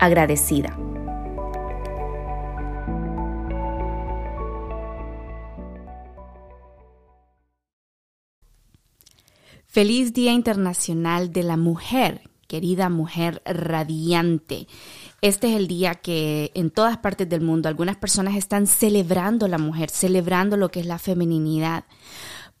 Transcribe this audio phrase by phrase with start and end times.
[0.00, 0.76] agradecida.
[9.66, 14.66] Feliz Día Internacional de la Mujer, querida mujer radiante.
[15.20, 19.58] Este es el día que en todas partes del mundo algunas personas están celebrando la
[19.58, 21.84] mujer, celebrando lo que es la feminidad.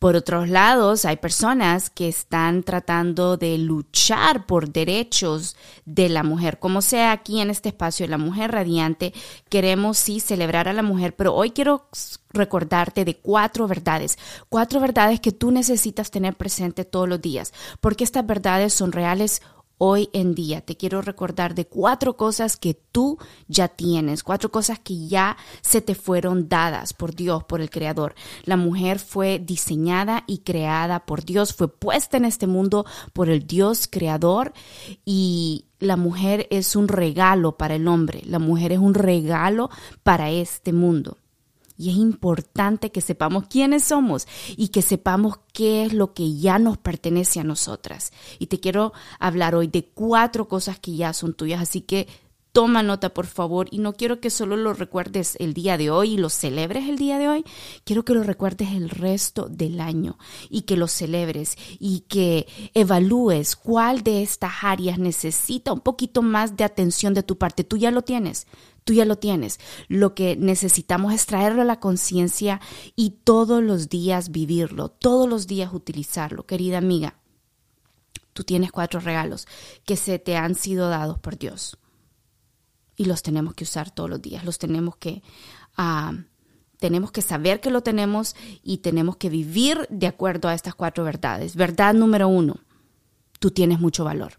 [0.00, 6.58] Por otros lados, hay personas que están tratando de luchar por derechos de la mujer.
[6.58, 9.12] Como sea aquí en este espacio, la mujer radiante,
[9.50, 11.86] queremos sí celebrar a la mujer, pero hoy quiero
[12.30, 18.04] recordarte de cuatro verdades, cuatro verdades que tú necesitas tener presente todos los días, porque
[18.04, 19.42] estas verdades son reales
[19.82, 20.60] hoy en día.
[20.60, 25.80] Te quiero recordar de cuatro cosas que tú ya tienes, cuatro cosas que ya se
[25.80, 28.14] te fueron dadas por Dios, por el Creador.
[28.44, 32.84] La mujer fue diseñada y creada por Dios, fue puesta en este mundo
[33.14, 34.52] por el Dios Creador
[35.06, 39.70] y la mujer es un regalo para el hombre, la mujer es un regalo
[40.02, 41.16] para este mundo.
[41.80, 46.58] Y es importante que sepamos quiénes somos y que sepamos qué es lo que ya
[46.58, 48.12] nos pertenece a nosotras.
[48.38, 52.06] Y te quiero hablar hoy de cuatro cosas que ya son tuyas, así que
[52.52, 56.14] toma nota por favor y no quiero que solo lo recuerdes el día de hoy
[56.14, 57.44] y lo celebres el día de hoy,
[57.84, 60.18] quiero que lo recuerdes el resto del año
[60.48, 66.56] y que lo celebres y que evalúes cuál de estas áreas necesita un poquito más
[66.56, 67.64] de atención de tu parte.
[67.64, 68.46] Tú ya lo tienes,
[68.84, 69.60] tú ya lo tienes.
[69.88, 72.60] Lo que necesitamos es traerlo a la conciencia
[72.96, 77.16] y todos los días vivirlo, todos los días utilizarlo, querida amiga.
[78.32, 79.46] Tú tienes cuatro regalos
[79.84, 81.79] que se te han sido dados por Dios.
[83.00, 85.22] Y los tenemos que usar todos los días, los tenemos que...
[85.74, 86.12] Ah,
[86.78, 91.02] tenemos que saber que lo tenemos y tenemos que vivir de acuerdo a estas cuatro
[91.02, 91.56] verdades.
[91.56, 92.56] Verdad número uno,
[93.38, 94.34] tú tienes mucho valor.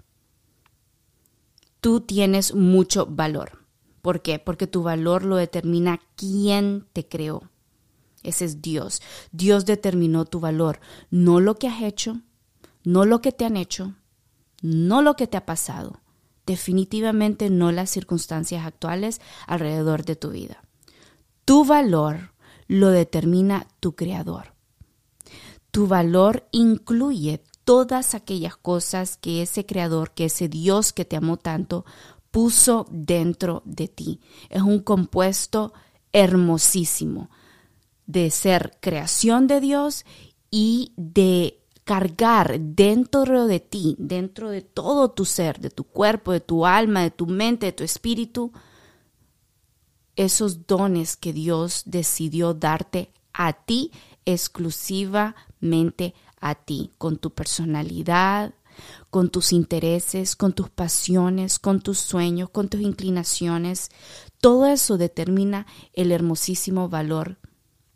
[1.79, 3.65] Tú tienes mucho valor.
[4.03, 4.37] ¿Por qué?
[4.37, 7.49] Porque tu valor lo determina quién te creó.
[8.21, 9.01] Ese es Dios.
[9.31, 12.21] Dios determinó tu valor, no lo que has hecho,
[12.83, 13.95] no lo que te han hecho,
[14.61, 16.00] no lo que te ha pasado,
[16.45, 20.63] definitivamente no las circunstancias actuales alrededor de tu vida.
[21.45, 22.33] Tu valor
[22.67, 24.53] lo determina tu creador.
[25.71, 31.37] Tu valor incluye todas aquellas cosas que ese creador, que ese Dios que te amó
[31.37, 31.85] tanto,
[32.31, 34.19] puso dentro de ti.
[34.49, 35.73] Es un compuesto
[36.13, 37.29] hermosísimo
[38.05, 40.05] de ser creación de Dios
[40.49, 46.39] y de cargar dentro de ti, dentro de todo tu ser, de tu cuerpo, de
[46.39, 48.51] tu alma, de tu mente, de tu espíritu,
[50.15, 53.91] esos dones que Dios decidió darte a ti
[54.25, 58.53] exclusivamente a ti, con tu personalidad,
[59.09, 63.89] con tus intereses, con tus pasiones, con tus sueños, con tus inclinaciones.
[64.39, 67.37] Todo eso determina el hermosísimo valor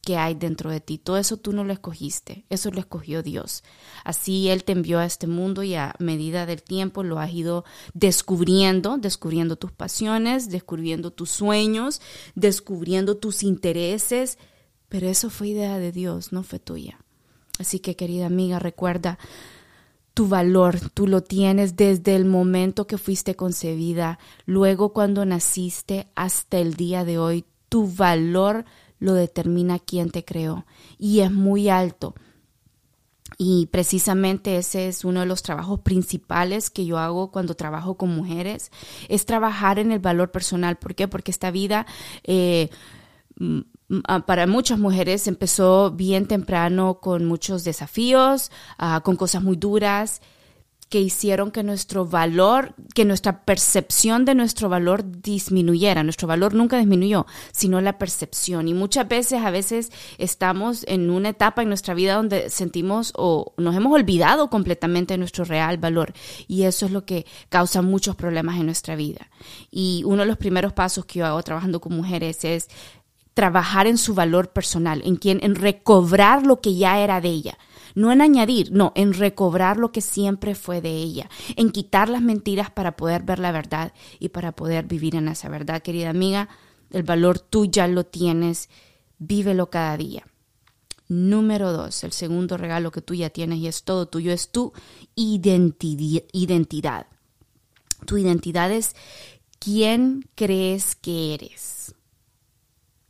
[0.05, 0.99] que hay dentro de ti.
[0.99, 3.63] Todo eso tú no lo escogiste, eso lo escogió Dios.
[4.05, 7.65] Así Él te envió a este mundo y a medida del tiempo lo has ido
[7.93, 12.01] descubriendo, descubriendo tus pasiones, descubriendo tus sueños,
[12.35, 14.37] descubriendo tus intereses,
[14.87, 16.99] pero eso fue idea de Dios, no fue tuya.
[17.57, 19.17] Así que querida amiga, recuerda,
[20.13, 26.59] tu valor, tú lo tienes desde el momento que fuiste concebida, luego cuando naciste hasta
[26.59, 28.65] el día de hoy, tu valor
[29.05, 30.65] lo determina quien te creó
[30.97, 32.15] y es muy alto.
[33.37, 38.09] Y precisamente ese es uno de los trabajos principales que yo hago cuando trabajo con
[38.09, 38.71] mujeres,
[39.07, 40.77] es trabajar en el valor personal.
[40.77, 41.07] ¿Por qué?
[41.07, 41.85] Porque esta vida...
[42.23, 42.69] Eh,
[44.25, 48.49] para muchas mujeres empezó bien temprano con muchos desafíos,
[48.79, 50.21] ah, con cosas muy duras
[50.89, 56.03] que hicieron que nuestro valor, que nuestra percepción de nuestro valor disminuyera.
[56.03, 58.67] Nuestro valor nunca disminuyó, sino la percepción.
[58.67, 63.53] Y muchas veces, a veces estamos en una etapa en nuestra vida donde sentimos o
[63.57, 66.13] nos hemos olvidado completamente de nuestro real valor.
[66.47, 69.31] Y eso es lo que causa muchos problemas en nuestra vida.
[69.71, 72.69] Y uno de los primeros pasos que yo hago trabajando con mujeres es
[73.33, 77.57] trabajar en su valor personal, en quien, en recobrar lo que ya era de ella
[77.95, 82.21] no en añadir, no, en recobrar lo que siempre fue de ella, en quitar las
[82.21, 86.49] mentiras para poder ver la verdad y para poder vivir en esa verdad, querida amiga.
[86.91, 88.69] El valor tú ya lo tienes,
[89.17, 90.27] vívelo cada día.
[91.07, 94.73] Número dos, el segundo regalo que tú ya tienes y es todo tuyo, es tu
[95.15, 97.07] identidad.
[98.05, 98.95] Tu identidad es
[99.59, 101.95] quién crees que eres.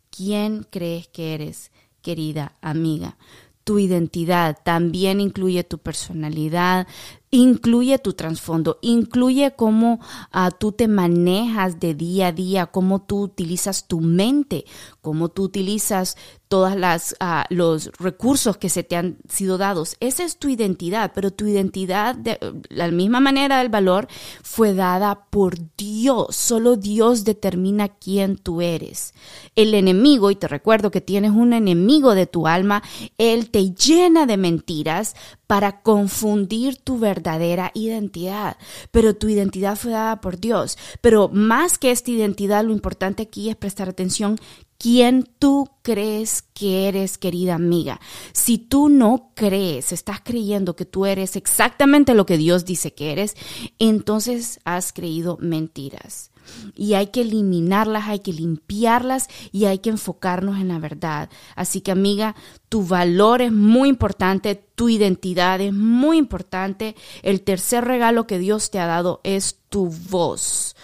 [0.09, 1.71] ¿Quién crees que eres,
[2.01, 3.17] querida amiga?
[3.65, 6.87] Tu identidad, también incluye tu personalidad,
[7.31, 9.99] incluye tu trasfondo, incluye cómo
[10.31, 14.65] ah, tú te manejas de día a día, cómo tú utilizas tu mente,
[15.01, 16.15] cómo tú utilizas
[16.47, 19.95] todos uh, los recursos que se te han sido dados.
[19.99, 22.39] Esa es tu identidad, pero tu identidad, de
[22.69, 24.07] la misma manera del valor,
[24.43, 26.35] fue dada por Dios.
[26.35, 29.13] Solo Dios determina quién tú eres.
[29.55, 32.83] El enemigo, y te recuerdo que tienes un enemigo de tu alma,
[33.17, 35.15] él te llena de mentiras
[35.47, 38.57] para confundir tu verdadera identidad.
[38.91, 40.77] Pero tu identidad fue dada por Dios.
[41.01, 44.37] Pero más que esta identidad, lo importante aquí es prestar atención
[44.77, 47.99] quién tú crees que eres, querida amiga.
[48.33, 53.11] Si tú no crees, estás creyendo que tú eres exactamente lo que Dios dice que
[53.11, 53.35] eres,
[53.79, 56.31] entonces has creído mentiras
[56.75, 61.29] y hay que eliminarlas, hay que limpiarlas y hay que enfocarnos en la verdad.
[61.55, 62.35] Así que amiga,
[62.69, 66.95] tu valor es muy importante, tu identidad es muy importante.
[67.23, 70.75] El tercer regalo que Dios te ha dado es tu voz.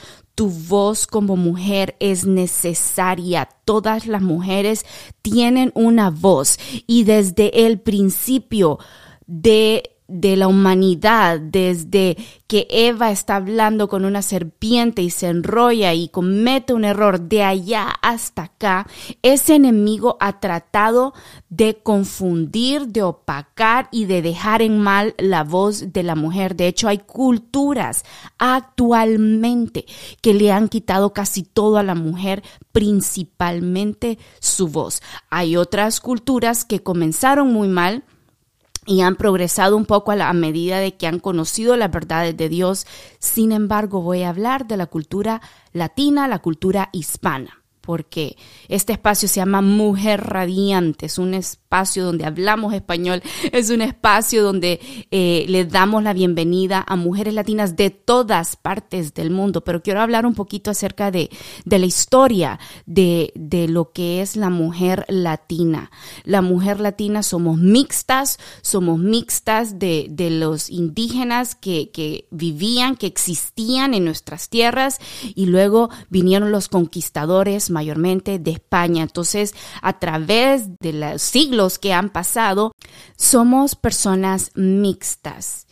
[0.41, 3.47] Tu voz como mujer es necesaria.
[3.63, 4.88] Todas las mujeres
[5.21, 6.57] tienen una voz
[6.88, 8.79] y desde el principio
[9.27, 12.17] de de la humanidad, desde
[12.47, 17.43] que Eva está hablando con una serpiente y se enrolla y comete un error de
[17.43, 18.87] allá hasta acá,
[19.21, 21.13] ese enemigo ha tratado
[21.49, 26.55] de confundir, de opacar y de dejar en mal la voz de la mujer.
[26.55, 28.03] De hecho, hay culturas
[28.37, 29.85] actualmente
[30.21, 32.43] que le han quitado casi todo a la mujer,
[32.73, 35.01] principalmente su voz.
[35.29, 38.03] Hay otras culturas que comenzaron muy mal,
[38.86, 42.50] y han progresado un poco a, la, medida de que han conocido las verdades de
[42.50, 42.88] Dios.
[43.19, 45.42] Sin embargo, voy a hablar de la cultura
[45.72, 48.38] latina, la cultura hispana porque
[48.68, 54.44] este espacio se llama Mujer Radiante, es un espacio donde hablamos español, es un espacio
[54.44, 54.80] donde
[55.10, 60.01] eh, le damos la bienvenida a mujeres latinas de todas partes del mundo, pero quiero
[60.01, 61.30] hablar un poquito acerca de,
[61.66, 65.92] de la historia de, de, lo que es la mujer latina.
[66.24, 73.07] La mujer latina somos mixtas, somos mixtas de, de los indígenas que, que vivían, que
[73.07, 75.00] existían en nuestras tierras
[75.35, 79.02] y luego vinieron los conquistadores mayormente de España.
[79.02, 82.73] Entonces, a través de los siglos que han pasado,
[83.18, 85.66] somos personas mixtas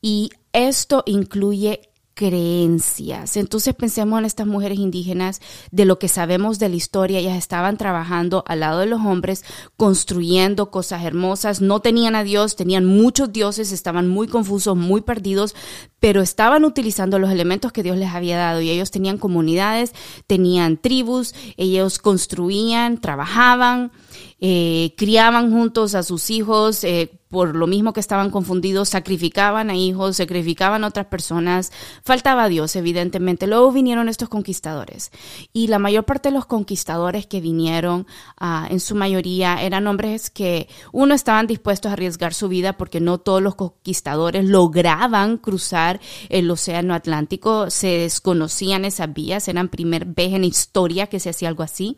[0.00, 3.36] y esto incluye creencias.
[3.36, 7.76] Entonces pensemos en estas mujeres indígenas, de lo que sabemos de la historia, ellas estaban
[7.76, 9.44] trabajando al lado de los hombres,
[9.76, 15.54] construyendo cosas hermosas, no tenían a Dios, tenían muchos dioses, estaban muy confusos, muy perdidos,
[16.00, 19.92] pero estaban utilizando los elementos que Dios les había dado y ellos tenían comunidades,
[20.26, 23.92] tenían tribus, ellos construían, trabajaban,
[24.40, 29.74] eh, criaban juntos a sus hijos, eh, por lo mismo que estaban confundidos, sacrificaban a
[29.74, 31.72] hijos, sacrificaban a otras personas,
[32.04, 33.46] faltaba Dios, evidentemente.
[33.46, 35.10] Luego vinieron estos conquistadores
[35.52, 38.06] y la mayor parte de los conquistadores que vinieron,
[38.38, 43.00] ah, en su mayoría, eran hombres que, uno, estaban dispuestos a arriesgar su vida porque
[43.00, 50.04] no todos los conquistadores lograban cruzar el océano Atlántico, se desconocían esas vías, eran primer
[50.04, 51.96] vez en historia que se hacía algo así.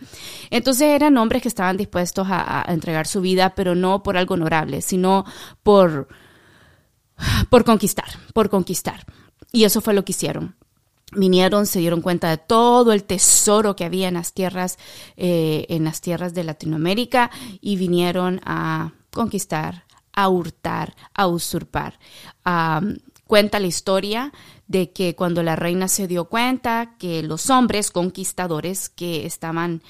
[0.51, 4.81] Entonces eran hombres que estaban dispuestos a entregar su vida, pero no por algo honorable,
[4.83, 5.19] sino
[5.63, 6.09] por,
[7.51, 9.05] por conquistar, por conquistar.
[9.53, 10.57] Y eso fue lo que hicieron.
[11.13, 14.79] Vinieron, se dieron cuenta de todo el tesoro que había en las tierras,
[15.17, 17.31] eh, en las tierras de Latinoamérica
[17.63, 21.99] y vinieron a conquistar, a hurtar, a usurpar.
[23.29, 24.33] Cuenta la historia
[24.67, 29.83] de que cuando la reina se dio cuenta que los hombres conquistadores que estaban,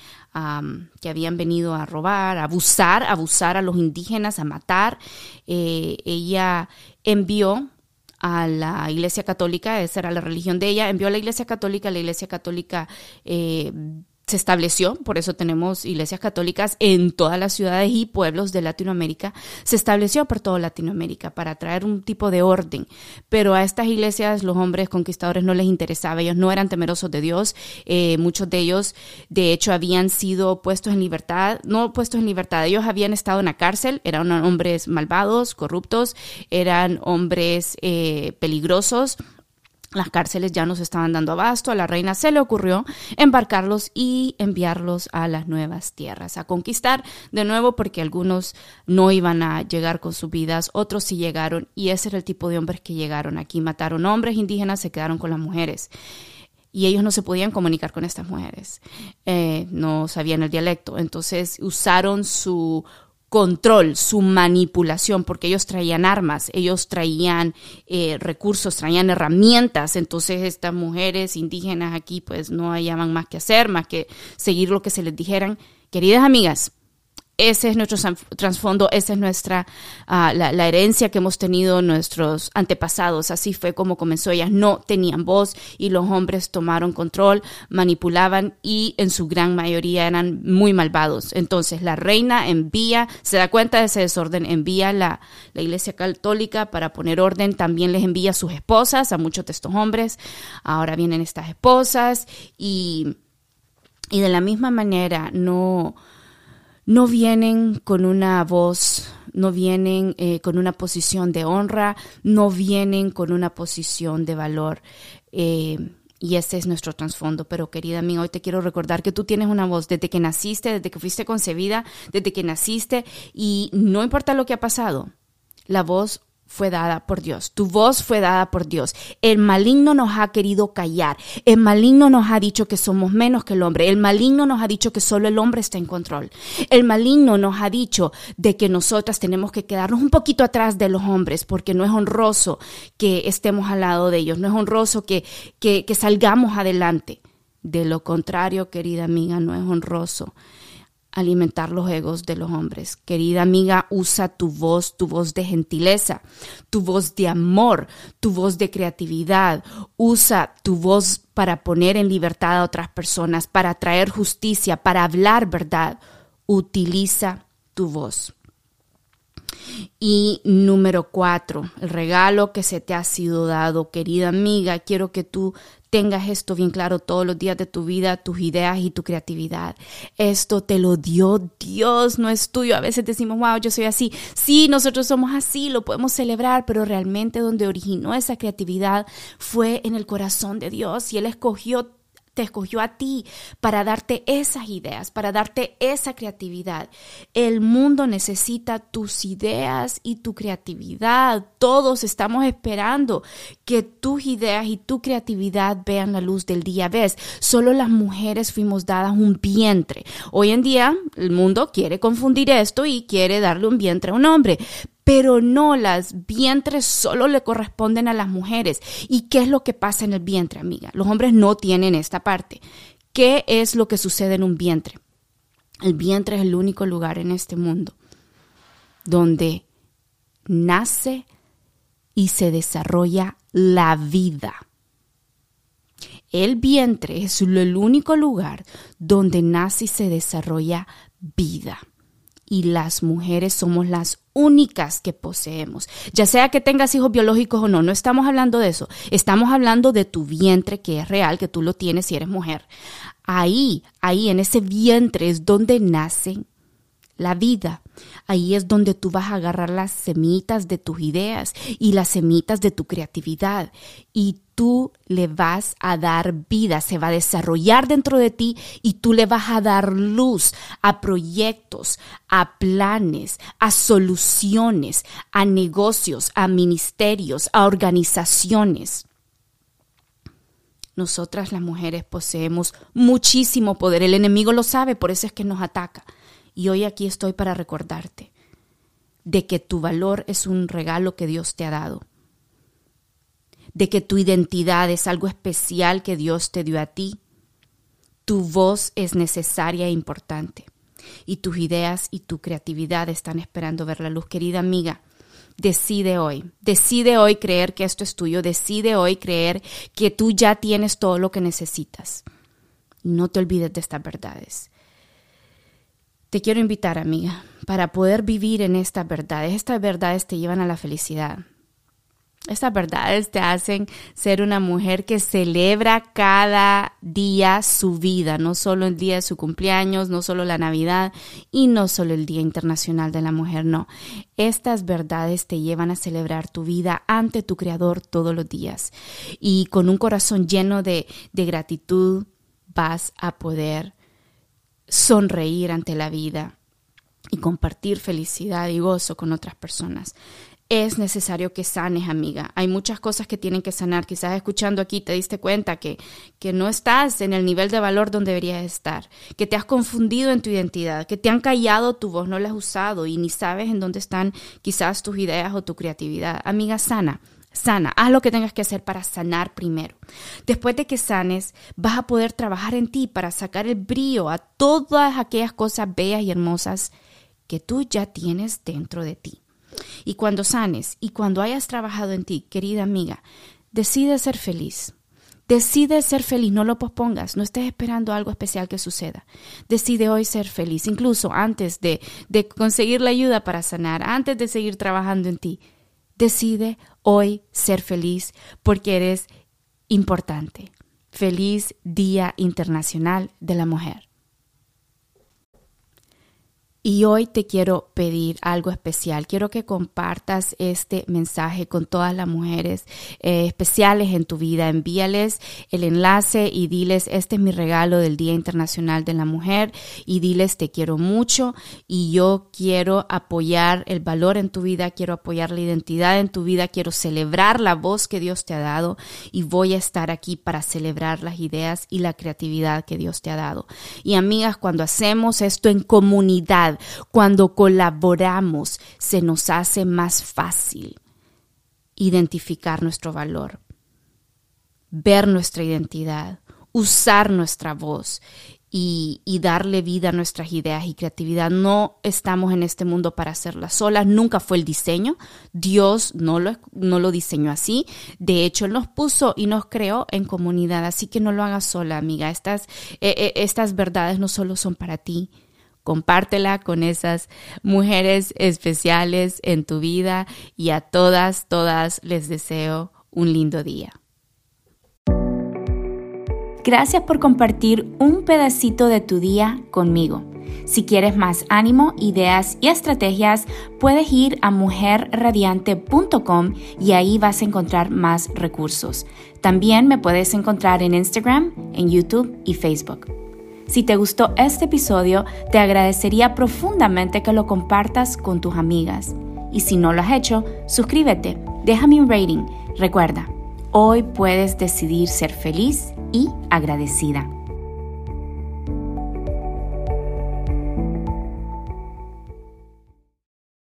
[1.00, 4.98] que habían venido a robar, a abusar, abusar a los indígenas, a matar,
[5.46, 6.68] eh, ella
[7.04, 7.68] envió
[8.18, 11.90] a la Iglesia Católica, esa era la religión de ella, envió a la Iglesia Católica,
[11.90, 12.88] la Iglesia Católica
[13.24, 13.72] eh,
[14.28, 19.32] se estableció, por eso tenemos iglesias católicas en todas las ciudades y pueblos de Latinoamérica,
[19.64, 22.86] se estableció por toda Latinoamérica para traer un tipo de orden,
[23.28, 27.20] pero a estas iglesias los hombres conquistadores no les interesaba, ellos no eran temerosos de
[27.20, 27.56] Dios,
[27.86, 28.94] eh, muchos de ellos
[29.30, 33.46] de hecho habían sido puestos en libertad, no puestos en libertad, ellos habían estado en
[33.46, 36.16] la cárcel, eran hombres malvados, corruptos,
[36.50, 39.16] eran hombres eh, peligrosos,
[39.92, 42.84] las cárceles ya nos estaban dando abasto, a la reina se le ocurrió
[43.16, 47.02] embarcarlos y enviarlos a las nuevas tierras, a conquistar
[47.32, 48.54] de nuevo porque algunos
[48.86, 52.48] no iban a llegar con sus vidas, otros sí llegaron y ese era el tipo
[52.48, 55.90] de hombres que llegaron aquí, mataron hombres indígenas, se quedaron con las mujeres
[56.70, 58.82] y ellos no se podían comunicar con estas mujeres,
[59.24, 62.84] eh, no sabían el dialecto, entonces usaron su
[63.28, 67.54] control, su manipulación, porque ellos traían armas, ellos traían
[67.86, 73.68] eh, recursos, traían herramientas, entonces estas mujeres indígenas aquí pues no hallaban más que hacer,
[73.68, 74.06] más que
[74.36, 75.58] seguir lo que se les dijeran.
[75.90, 76.72] Queridas amigas,
[77.38, 77.96] ese es nuestro
[78.36, 79.64] trasfondo, esa es nuestra,
[80.08, 83.30] ah, la, herencia que hemos tenido nuestros antepasados.
[83.30, 84.32] Así fue como comenzó.
[84.32, 90.08] Ellas no tenían voz y los hombres tomaron control, manipulaban y en su gran mayoría
[90.08, 91.32] eran muy malvados.
[91.32, 95.20] Entonces la reina envía, se da cuenta de ese desorden, envía la,
[95.54, 97.54] la iglesia católica para poner orden.
[97.54, 100.18] También les envía a sus esposas, a muchos de estos hombres.
[100.64, 102.26] Ahora vienen estas esposas
[102.56, 103.16] y,
[104.10, 105.94] y de la misma manera no
[106.88, 113.10] no vienen con una voz, no vienen eh, con una posición de honra, no vienen
[113.10, 114.80] con una posición de valor.
[115.30, 117.44] Eh, y ese es nuestro trasfondo.
[117.44, 120.72] Pero querida mía, hoy te quiero recordar que tú tienes una voz desde que naciste,
[120.72, 123.04] desde que fuiste concebida, desde que naciste,
[123.34, 125.10] y no importa lo que ha pasado,
[125.66, 128.94] la voz fue dada por Dios, tu voz fue dada por Dios.
[129.22, 133.52] El maligno nos ha querido callar, el maligno nos ha dicho que somos menos que
[133.52, 136.30] el hombre, el maligno nos ha dicho que solo el hombre está en control,
[136.70, 140.88] el maligno nos ha dicho de que nosotras tenemos que quedarnos un poquito atrás de
[140.88, 142.58] los hombres porque no es honroso
[142.96, 145.24] que estemos al lado de ellos, no es honroso que,
[145.58, 147.20] que, que salgamos adelante.
[147.60, 150.32] De lo contrario, querida amiga, no es honroso
[151.12, 152.96] alimentar los egos de los hombres.
[152.96, 156.22] Querida amiga, usa tu voz, tu voz de gentileza,
[156.70, 157.88] tu voz de amor,
[158.20, 159.64] tu voz de creatividad.
[159.96, 165.50] Usa tu voz para poner en libertad a otras personas, para traer justicia, para hablar
[165.50, 165.98] verdad.
[166.46, 168.34] Utiliza tu voz.
[170.00, 175.24] Y número cuatro, el regalo que se te ha sido dado, querida amiga, quiero que
[175.24, 175.54] tú
[175.90, 179.76] tengas esto bien claro todos los días de tu vida, tus ideas y tu creatividad.
[180.16, 182.76] Esto te lo dio Dios, no es tuyo.
[182.76, 184.12] A veces decimos, wow, yo soy así.
[184.34, 189.06] Sí, nosotros somos así, lo podemos celebrar, pero realmente donde originó esa creatividad
[189.38, 191.97] fue en el corazón de Dios y Él escogió
[192.42, 193.24] escogió a ti
[193.60, 196.88] para darte esas ideas, para darte esa creatividad.
[197.34, 201.44] El mundo necesita tus ideas y tu creatividad.
[201.58, 203.22] Todos estamos esperando
[203.64, 206.88] que tus ideas y tu creatividad vean la luz del día.
[206.88, 210.04] Ves, solo las mujeres fuimos dadas un vientre.
[210.32, 214.24] Hoy en día el mundo quiere confundir esto y quiere darle un vientre a un
[214.24, 214.58] hombre,
[215.08, 218.82] pero no, las vientres solo le corresponden a las mujeres.
[219.08, 220.90] ¿Y qué es lo que pasa en el vientre, amiga?
[220.92, 222.60] Los hombres no tienen esta parte.
[223.14, 224.98] ¿Qué es lo que sucede en un vientre?
[225.80, 227.94] El vientre es el único lugar en este mundo
[229.06, 229.64] donde
[230.46, 231.24] nace
[232.14, 234.56] y se desarrolla la vida.
[236.32, 238.62] El vientre es el único lugar
[238.98, 240.86] donde nace y se desarrolla
[241.18, 241.78] vida
[242.48, 245.88] y las mujeres somos las únicas que poseemos.
[246.12, 248.88] Ya sea que tengas hijos biológicos o no, no estamos hablando de eso.
[249.10, 252.66] Estamos hablando de tu vientre que es real, que tú lo tienes si eres mujer.
[253.24, 256.46] Ahí, ahí en ese vientre es donde nacen
[257.16, 257.82] la vida.
[258.26, 262.60] Ahí es donde tú vas a agarrar las semitas de tus ideas y las semitas
[262.60, 263.72] de tu creatividad
[264.12, 268.94] y tú le vas a dar vida, se va a desarrollar dentro de ti y
[268.94, 276.48] tú le vas a dar luz a proyectos, a planes, a soluciones, a negocios, a
[276.48, 279.06] ministerios, a organizaciones.
[280.96, 285.62] Nosotras las mujeres poseemos muchísimo poder, el enemigo lo sabe, por eso es que nos
[285.62, 286.02] ataca.
[286.56, 288.32] Y hoy aquí estoy para recordarte
[289.22, 292.02] de que tu valor es un regalo que Dios te ha dado,
[293.78, 297.20] de que tu identidad es algo especial que Dios te dio a ti.
[298.24, 300.66] Tu voz es necesaria e importante
[301.26, 304.26] y tus ideas y tu creatividad están esperando ver la luz.
[304.26, 305.00] Querida amiga,
[305.56, 309.62] decide hoy, decide hoy creer que esto es tuyo, decide hoy creer
[309.94, 312.24] que tú ya tienes todo lo que necesitas.
[313.04, 314.72] No te olvides de estas verdades.
[316.30, 319.54] Te quiero invitar, amiga, para poder vivir en estas verdades.
[319.54, 321.44] Estas verdades te llevan a la felicidad.
[322.46, 328.86] Estas verdades te hacen ser una mujer que celebra cada día su vida, no solo
[328.86, 331.12] el día de su cumpleaños, no solo la Navidad
[331.50, 333.86] y no solo el Día Internacional de la Mujer, no.
[334.38, 338.92] Estas verdades te llevan a celebrar tu vida ante tu Creador todos los días.
[339.40, 342.26] Y con un corazón lleno de, de gratitud
[342.74, 343.94] vas a poder
[344.86, 346.58] sonreír ante la vida
[347.30, 350.14] y compartir felicidad y gozo con otras personas
[350.70, 352.50] es necesario que sanes, amiga.
[352.54, 354.06] Hay muchas cosas que tienen que sanar.
[354.06, 355.96] Quizás escuchando aquí te diste cuenta que,
[356.38, 360.30] que no estás en el nivel de valor donde deberías estar, que te has confundido
[360.30, 363.30] en tu identidad, que te han callado tu voz, no la has usado y ni
[363.30, 366.40] sabes en dónde están quizás tus ideas o tu creatividad.
[366.44, 367.20] Amiga, sana.
[367.50, 369.96] Sana, haz lo que tengas que hacer para sanar primero.
[370.46, 374.36] Después de que sanes, vas a poder trabajar en ti para sacar el brillo a
[374.36, 376.92] todas aquellas cosas bellas y hermosas
[377.46, 379.42] que tú ya tienes dentro de ti.
[380.04, 383.22] Y cuando sanes y cuando hayas trabajado en ti, querida amiga,
[383.72, 384.94] decide ser feliz.
[385.48, 389.24] Decide ser feliz, no lo pospongas, no estés esperando algo especial que suceda.
[389.66, 394.46] Decide hoy ser feliz, incluso antes de, de conseguir la ayuda para sanar, antes de
[394.46, 395.58] seguir trabajando en ti.
[396.16, 399.26] Decide hoy ser feliz porque eres
[399.88, 400.70] importante.
[401.10, 404.07] Feliz Día Internacional de la Mujer.
[406.88, 409.26] Y hoy te quiero pedir algo especial.
[409.26, 412.86] Quiero que compartas este mensaje con todas las mujeres
[413.20, 414.70] eh, especiales en tu vida.
[414.70, 415.38] Envíales
[415.70, 419.70] el enlace y diles, este es mi regalo del Día Internacional de la Mujer.
[420.06, 421.54] Y diles, te quiero mucho
[421.86, 426.44] y yo quiero apoyar el valor en tu vida, quiero apoyar la identidad en tu
[426.44, 428.96] vida, quiero celebrar la voz que Dios te ha dado
[429.30, 433.28] y voy a estar aquí para celebrar las ideas y la creatividad que Dios te
[433.28, 433.66] ha dado.
[434.04, 436.77] Y amigas, cuando hacemos esto en comunidad,
[437.10, 440.96] cuando colaboramos, se nos hace más fácil
[441.96, 443.60] identificar nuestro valor,
[444.90, 446.40] ver nuestra identidad,
[446.72, 448.20] usar nuestra voz
[448.70, 451.50] y, darle vida a nuestras ideas y creatividad.
[451.50, 455.16] No estamos en este mundo para hacerlas solas, nunca fue el diseño,
[455.52, 457.86] Dios no lo, no lo diseñó así,
[458.18, 461.64] de hecho Él nos puso y nos creó en comunidad, así que no lo hagas
[461.64, 462.30] sola, amiga.
[462.30, 462.66] Estas,
[463.00, 465.30] eh, eh, estas verdades no solo son para ti,
[465.88, 467.30] compártela con esas
[467.62, 473.94] mujeres especiales en tu vida y a todas, todas les deseo un lindo día.
[476.62, 480.30] Gracias por compartir un pedacito de tu día conmigo.
[480.66, 483.46] Si quieres más ánimo, ideas y estrategias,
[483.80, 489.06] puedes ir a mujerradiante.com y ahí vas a encontrar más recursos.
[489.40, 493.27] También me puedes encontrar en Instagram, en YouTube y Facebook.
[493.68, 499.14] Si te gustó este episodio, te agradecería profundamente que lo compartas con tus amigas.
[499.52, 502.46] Y si no lo has hecho, suscríbete, déjame un rating.
[502.78, 503.28] Recuerda,
[503.70, 507.28] hoy puedes decidir ser feliz y agradecida.